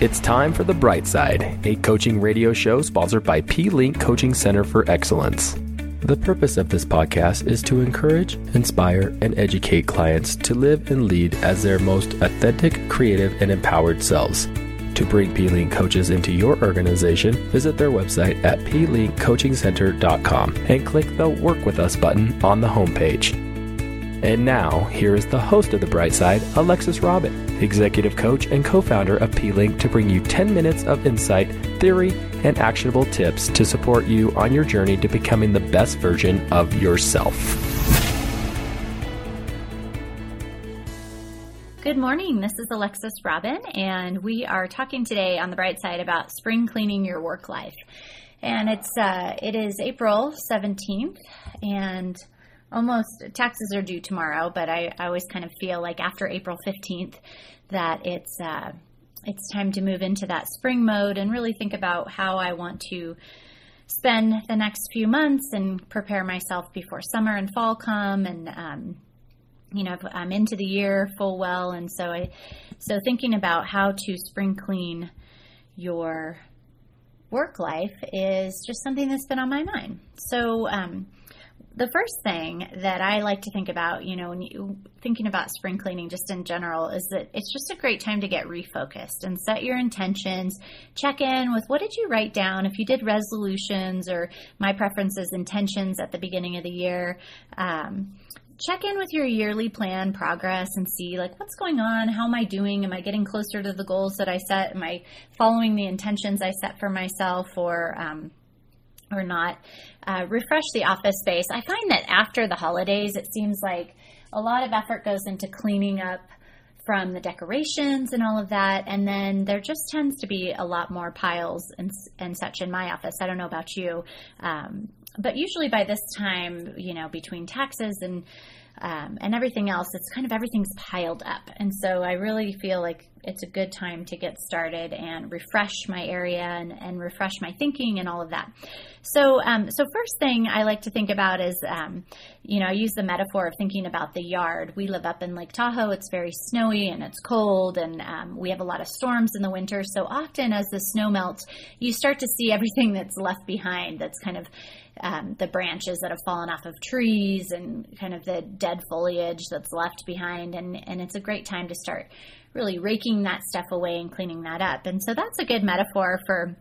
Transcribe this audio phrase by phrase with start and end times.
[0.00, 4.32] It's time for The Bright Side, a coaching radio show sponsored by P Link Coaching
[4.32, 5.56] Center for Excellence.
[6.02, 11.06] The purpose of this podcast is to encourage, inspire, and educate clients to live and
[11.06, 14.46] lead as their most authentic, creative, and empowered selves.
[14.94, 21.28] To bring P-Link coaches into your organization, visit their website at plinkcoachingcenter.com and click the
[21.28, 23.47] Work With Us button on the homepage.
[24.20, 28.64] And now, here is the host of The Bright Side, Alexis Robin, executive coach and
[28.64, 32.10] co founder of P Link, to bring you 10 minutes of insight, theory,
[32.42, 36.74] and actionable tips to support you on your journey to becoming the best version of
[36.74, 37.36] yourself.
[41.82, 42.40] Good morning.
[42.40, 46.66] This is Alexis Robin, and we are talking today on the bright side about spring
[46.66, 47.76] cleaning your work life.
[48.42, 51.18] And it's uh, it is April seventeenth,
[51.62, 52.16] and
[52.72, 54.50] almost taxes are due tomorrow.
[54.54, 57.18] But I, I always kind of feel like after April fifteenth
[57.70, 58.72] that it's uh,
[59.24, 62.80] it's time to move into that spring mode and really think about how I want
[62.90, 63.16] to
[63.88, 68.96] spend the next few months and prepare myself before summer and fall come and um,
[69.72, 72.30] you know i'm into the year full well and so i
[72.78, 75.10] so thinking about how to spring clean
[75.76, 76.38] your
[77.30, 81.06] work life is just something that's been on my mind so um,
[81.78, 85.50] the first thing that I like to think about, you know, when you thinking about
[85.50, 89.22] spring cleaning just in general, is that it's just a great time to get refocused
[89.22, 90.58] and set your intentions.
[90.96, 92.66] Check in with what did you write down?
[92.66, 97.18] If you did resolutions or my preferences, intentions at the beginning of the year.
[97.56, 98.16] Um,
[98.58, 102.34] check in with your yearly plan progress and see like what's going on how am
[102.34, 105.00] i doing am i getting closer to the goals that i set am i
[105.36, 108.32] following the intentions i set for myself or um,
[109.12, 109.58] or not
[110.06, 111.46] uh, refresh the office space.
[111.50, 113.94] I find that after the holidays it seems like
[114.32, 116.20] a lot of effort goes into cleaning up
[116.84, 120.64] from the decorations and all of that and then there just tends to be a
[120.64, 123.16] lot more piles and, and such in my office.
[123.20, 124.04] I don't know about you
[124.40, 124.88] um,
[125.18, 128.24] but usually by this time, you know, between taxes and
[128.80, 131.50] um, and everything else, it's kind of everything's piled up.
[131.56, 135.88] And so I really feel like it's a good time to get started and refresh
[135.88, 138.50] my area and, and refresh my thinking and all of that.
[139.02, 142.04] So, um, so first thing I like to think about is, um,
[142.42, 144.72] you know, I use the metaphor of thinking about the yard.
[144.76, 145.90] We live up in Lake Tahoe.
[145.90, 149.42] It's very snowy and it's cold, and um, we have a lot of storms in
[149.42, 149.82] the winter.
[149.84, 151.44] So often, as the snow melts,
[151.78, 153.98] you start to see everything that's left behind.
[153.98, 154.46] That's kind of
[155.02, 159.44] um, the branches that have fallen off of trees and kind of the dead foliage
[159.50, 160.54] that's left behind.
[160.54, 162.10] And, and it's a great time to start
[162.54, 164.86] really raking that stuff away and cleaning that up.
[164.86, 166.56] And so that's a good metaphor for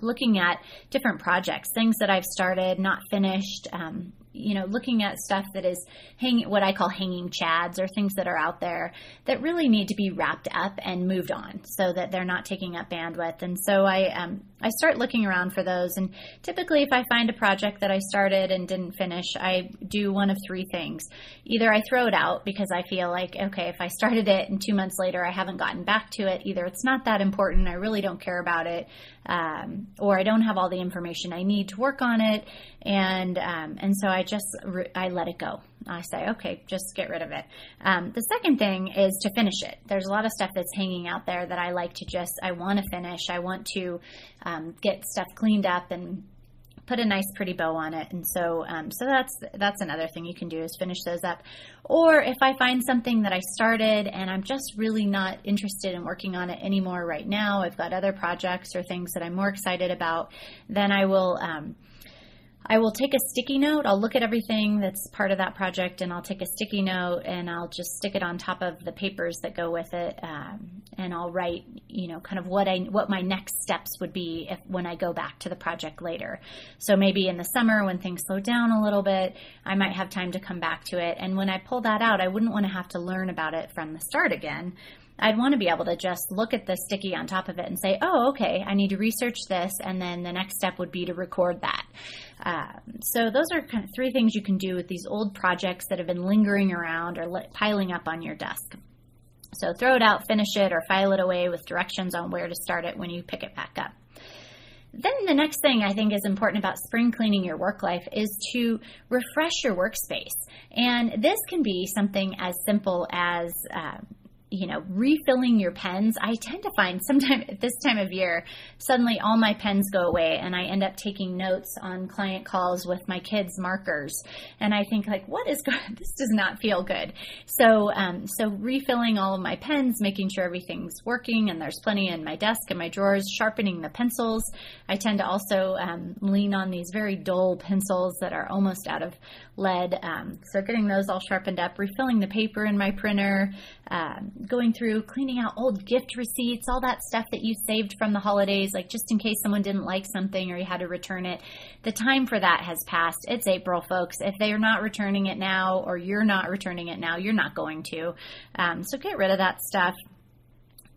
[0.00, 0.58] looking at
[0.90, 5.64] different projects, things that I've started, not finished, um, you know, looking at stuff that
[5.64, 8.92] is hanging, what I call hanging chads or things that are out there
[9.26, 12.76] that really need to be wrapped up and moved on so that they're not taking
[12.76, 13.42] up bandwidth.
[13.42, 15.96] And so I, um, I start looking around for those.
[15.96, 20.12] And typically, if I find a project that I started and didn't finish, I do
[20.12, 21.02] one of three things.
[21.44, 24.62] Either I throw it out because I feel like, okay, if I started it and
[24.62, 27.74] two months later I haven't gotten back to it, either it's not that important, I
[27.74, 28.86] really don't care about it,
[29.26, 32.44] um, or I don't have all the information I need to work on it,
[32.82, 35.60] and um, and so I just re- I let it go.
[35.86, 37.44] I say, okay, just get rid of it.
[37.80, 39.78] Um, the second thing is to finish it.
[39.86, 42.52] There's a lot of stuff that's hanging out there that I like to just I
[42.52, 43.30] want to finish.
[43.30, 44.00] I want to
[44.42, 46.24] um, get stuff cleaned up and
[46.92, 48.06] put a nice pretty bow on it.
[48.12, 51.42] And so um, so that's that's another thing you can do is finish those up.
[51.84, 56.04] Or if i find something that i started and i'm just really not interested in
[56.04, 59.48] working on it anymore right now i've got other projects or things that i'm more
[59.48, 60.32] excited about
[60.68, 61.74] then i will um,
[62.64, 63.86] I will take a sticky note.
[63.86, 67.22] I'll look at everything that's part of that project and I'll take a sticky note
[67.24, 70.18] and I'll just stick it on top of the papers that go with it.
[70.22, 74.12] Um, and I'll write, you know, kind of what I, what my next steps would
[74.12, 76.40] be if, when I go back to the project later.
[76.78, 79.34] So maybe in the summer when things slow down a little bit,
[79.64, 81.16] I might have time to come back to it.
[81.18, 83.70] And when I pull that out, I wouldn't want to have to learn about it
[83.74, 84.74] from the start again.
[85.18, 87.66] I'd want to be able to just look at the sticky on top of it
[87.66, 89.72] and say, oh, okay, I need to research this.
[89.80, 91.84] And then the next step would be to record that.
[92.44, 95.86] Um, so those are kind of three things you can do with these old projects
[95.88, 98.76] that have been lingering around or piling up on your desk.
[99.54, 102.54] So throw it out, finish it, or file it away with directions on where to
[102.54, 103.92] start it when you pick it back up.
[104.94, 108.28] Then the next thing I think is important about spring cleaning your work life is
[108.52, 108.78] to
[109.08, 110.34] refresh your workspace.
[110.72, 113.98] And this can be something as simple as uh,
[114.52, 118.44] you know, refilling your pens, I tend to find sometime at this time of year,
[118.78, 122.86] suddenly all my pens go away and I end up taking notes on client calls
[122.86, 124.12] with my kids' markers.
[124.60, 127.14] And I think like, what is going, this does not feel good.
[127.46, 132.08] So, um, so refilling all of my pens, making sure everything's working and there's plenty
[132.08, 134.44] in my desk and my drawers, sharpening the pencils.
[134.88, 139.02] I tend to also um, lean on these very dull pencils that are almost out
[139.02, 139.14] of
[139.56, 139.98] lead.
[140.02, 143.52] Um, so getting those all sharpened up, refilling the paper in my printer,
[143.90, 148.12] um, going through cleaning out old gift receipts, all that stuff that you saved from
[148.12, 151.26] the holidays, like just in case someone didn't like something or you had to return
[151.26, 151.40] it.
[151.82, 153.26] The time for that has passed.
[153.28, 154.16] It's April, folks.
[154.20, 157.54] If they are not returning it now or you're not returning it now, you're not
[157.54, 158.14] going to.
[158.56, 159.94] Um, so get rid of that stuff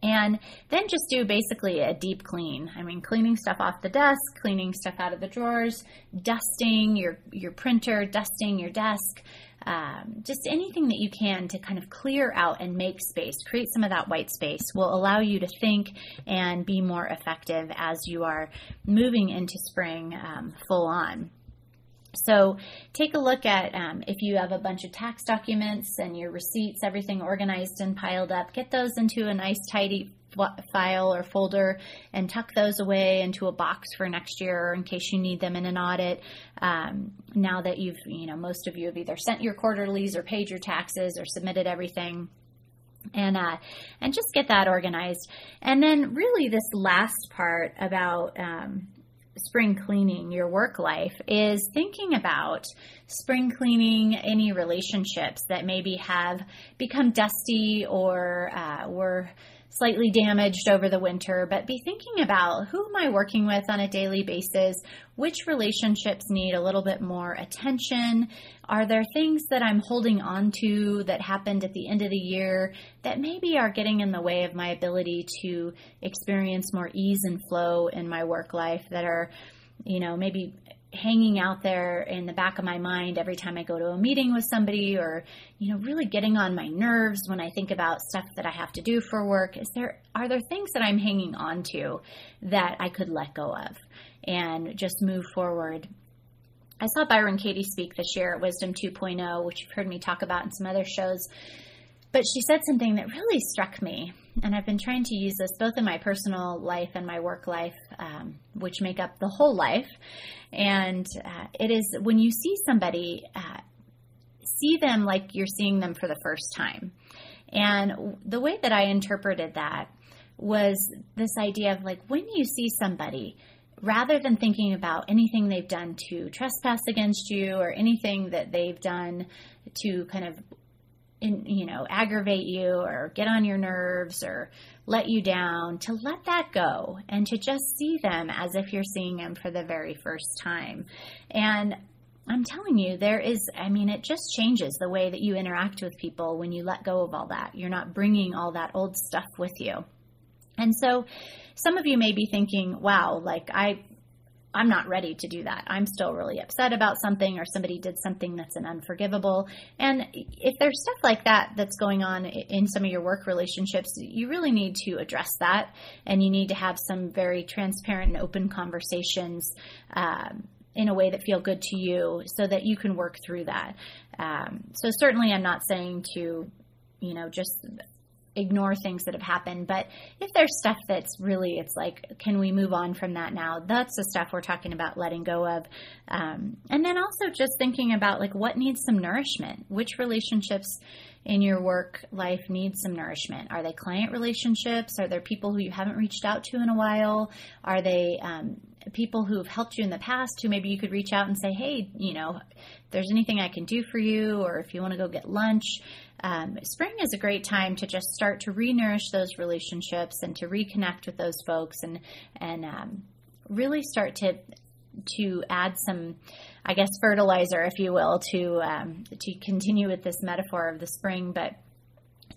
[0.05, 2.71] and then just do basically a deep clean.
[2.77, 5.83] I mean, cleaning stuff off the desk, cleaning stuff out of the drawers,
[6.21, 9.23] dusting your your printer, dusting your desk,
[9.65, 13.67] um, just anything that you can to kind of clear out and make space, create
[13.73, 15.89] some of that white space will allow you to think
[16.27, 18.49] and be more effective as you are
[18.85, 21.31] moving into spring um, full on.
[22.23, 22.57] So
[22.93, 26.31] take a look at um, if you have a bunch of tax documents and your
[26.31, 30.11] receipts, everything organized and piled up, get those into a nice, tidy
[30.73, 31.79] file or folder
[32.13, 35.55] and tuck those away into a box for next year in case you need them
[35.55, 36.21] in an audit.
[36.61, 40.23] Um, now that you've, you know, most of you have either sent your quarterlies or
[40.23, 42.27] paid your taxes or submitted everything
[43.13, 43.57] and uh,
[44.01, 45.29] and just get that organized.
[45.61, 48.87] And then really this last part about um,
[49.37, 52.65] spring cleaning your work life is thinking about
[53.07, 56.41] spring cleaning any relationships that maybe have
[56.77, 59.29] become dusty or uh, were
[59.69, 63.79] slightly damaged over the winter, but be thinking about who am I working with on
[63.79, 64.77] a daily basis?
[65.15, 68.29] Which relationships need a little bit more attention?
[68.67, 72.17] Are there things that I'm holding on to that happened at the end of the
[72.17, 72.73] year
[73.03, 77.41] that maybe are getting in the way of my ability to experience more ease and
[77.49, 79.29] flow in my work life that are,
[79.83, 80.53] you know, maybe
[80.95, 83.97] hanging out there in the back of my mind every time I go to a
[83.97, 85.23] meeting with somebody or
[85.59, 88.71] you know really getting on my nerves when I think about stuff that I have
[88.73, 89.57] to do for work.
[89.57, 92.01] Is there are there things that I'm hanging on to
[92.43, 93.77] that I could let go of
[94.23, 95.87] and just move forward?
[96.79, 100.21] I saw Byron Katie speak this year at Wisdom 2.0 which you've heard me talk
[100.21, 101.27] about in some other shows
[102.11, 104.13] but she said something that really struck me
[104.43, 107.47] and I've been trying to use this both in my personal life and my work
[107.47, 109.89] life, um, which make up the whole life.
[110.51, 113.57] And uh, it is when you see somebody, uh,
[114.43, 116.91] see them like you're seeing them for the first time.
[117.51, 119.87] And the way that I interpreted that
[120.37, 120.75] was
[121.15, 123.37] this idea of like when you see somebody,
[123.81, 128.79] rather than thinking about anything they've done to trespass against you or anything that they've
[128.79, 129.27] done
[129.81, 130.35] to kind of
[131.21, 134.51] in, you know, aggravate you or get on your nerves or
[134.85, 138.83] let you down, to let that go and to just see them as if you're
[138.83, 140.85] seeing them for the very first time.
[141.31, 141.75] And
[142.27, 145.81] I'm telling you, there is, I mean, it just changes the way that you interact
[145.81, 147.51] with people when you let go of all that.
[147.53, 149.85] You're not bringing all that old stuff with you.
[150.57, 151.05] And so
[151.55, 153.83] some of you may be thinking, wow, like I,
[154.55, 155.65] I'm not ready to do that.
[155.67, 159.47] I'm still really upset about something or somebody did something that's an unforgivable.
[159.77, 163.93] And if there's stuff like that that's going on in some of your work relationships,
[163.97, 165.75] you really need to address that
[166.05, 169.53] and you need to have some very transparent and open conversations.
[169.93, 170.47] Um,
[170.77, 173.75] in a way that feel good to you so that you can work through that.
[174.19, 176.51] Um, so certainly I'm not saying to,
[176.99, 177.65] you know, just
[178.35, 179.67] ignore things that have happened.
[179.67, 179.87] But
[180.19, 183.59] if there's stuff that's really, it's like, can we move on from that now?
[183.65, 185.65] That's the stuff we're talking about letting go of.
[186.07, 190.79] Um, and then also just thinking about like what needs some nourishment, which relationships
[191.25, 193.51] in your work life need some nourishment?
[193.51, 194.99] Are they client relationships?
[194.99, 197.31] Are there people who you haven't reached out to in a while?
[197.63, 198.57] Are they um,
[198.93, 201.51] people who've helped you in the past who maybe you could reach out and say,
[201.51, 202.39] hey, you know,
[202.91, 205.81] there's anything I can do for you, or if you want to go get lunch?
[206.25, 210.47] um, spring is a great time to just start to re-nourish those relationships and to
[210.47, 211.99] reconnect with those folks and
[212.37, 213.03] and um,
[213.49, 214.33] really start to
[215.17, 216.15] to add some,
[216.65, 220.87] I guess, fertilizer, if you will, to um, to continue with this metaphor of the
[220.87, 221.51] spring, but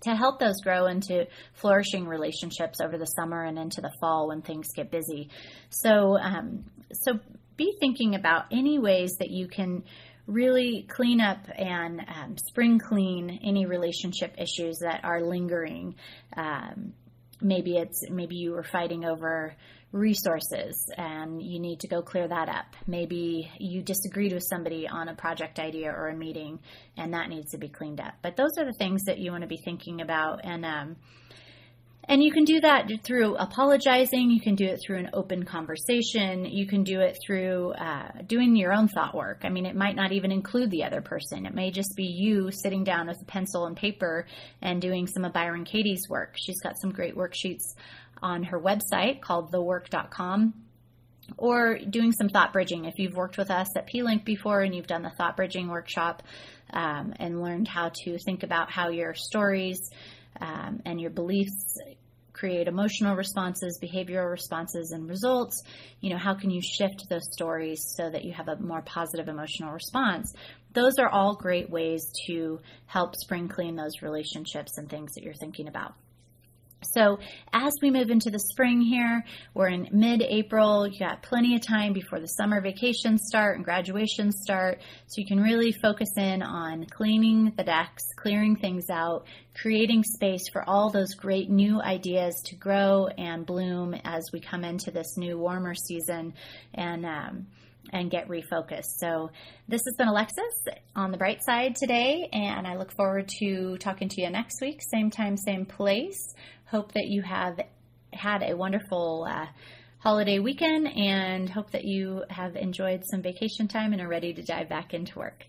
[0.01, 4.41] to help those grow into flourishing relationships over the summer and into the fall when
[4.41, 5.29] things get busy.
[5.69, 7.19] So, um, so
[7.57, 9.83] be thinking about any ways that you can
[10.27, 15.95] really clean up and um, spring clean any relationship issues that are lingering.
[16.37, 16.93] Um,
[17.41, 19.55] maybe it's maybe you were fighting over
[19.91, 22.75] resources and you need to go clear that up.
[22.85, 26.59] Maybe you disagreed with somebody on a project idea or a meeting
[26.95, 28.13] and that needs to be cleaned up.
[28.21, 30.95] But those are the things that you want to be thinking about and um,
[32.09, 34.31] and you can do that through apologizing.
[34.31, 36.43] You can do it through an open conversation.
[36.43, 39.41] You can do it through uh, doing your own thought work.
[39.43, 41.45] I mean, it might not even include the other person.
[41.45, 44.25] It may just be you sitting down with a pencil and paper
[44.59, 46.35] and doing some of Byron Katie's work.
[46.35, 47.75] She's got some great worksheets
[48.23, 50.55] on her website called thework.com
[51.37, 52.85] or doing some thought bridging.
[52.85, 56.23] If you've worked with us at P-Link before and you've done the thought bridging workshop
[56.71, 59.91] um, and learned how to think about how your stories
[60.41, 61.77] um, and your beliefs
[62.33, 65.61] create emotional responses, behavioral responses, and results.
[65.99, 69.27] You know, how can you shift those stories so that you have a more positive
[69.27, 70.33] emotional response?
[70.73, 75.33] Those are all great ways to help spring clean those relationships and things that you're
[75.33, 75.95] thinking about.
[76.81, 77.19] So,
[77.51, 80.87] as we move into the spring here, we're in mid April.
[80.87, 84.81] You got plenty of time before the summer vacations start and graduations start.
[85.07, 89.25] So, you can really focus in on cleaning the decks, clearing things out,
[89.59, 94.63] creating space for all those great new ideas to grow and bloom as we come
[94.63, 96.33] into this new warmer season.
[96.73, 97.47] And, um,
[97.91, 98.97] and get refocused.
[98.97, 99.31] So,
[99.67, 100.65] this has been Alexis
[100.95, 104.81] on the bright side today, and I look forward to talking to you next week,
[104.81, 106.33] same time, same place.
[106.65, 107.59] Hope that you have
[108.13, 109.45] had a wonderful uh,
[109.99, 114.41] holiday weekend and hope that you have enjoyed some vacation time and are ready to
[114.41, 115.45] dive back into work.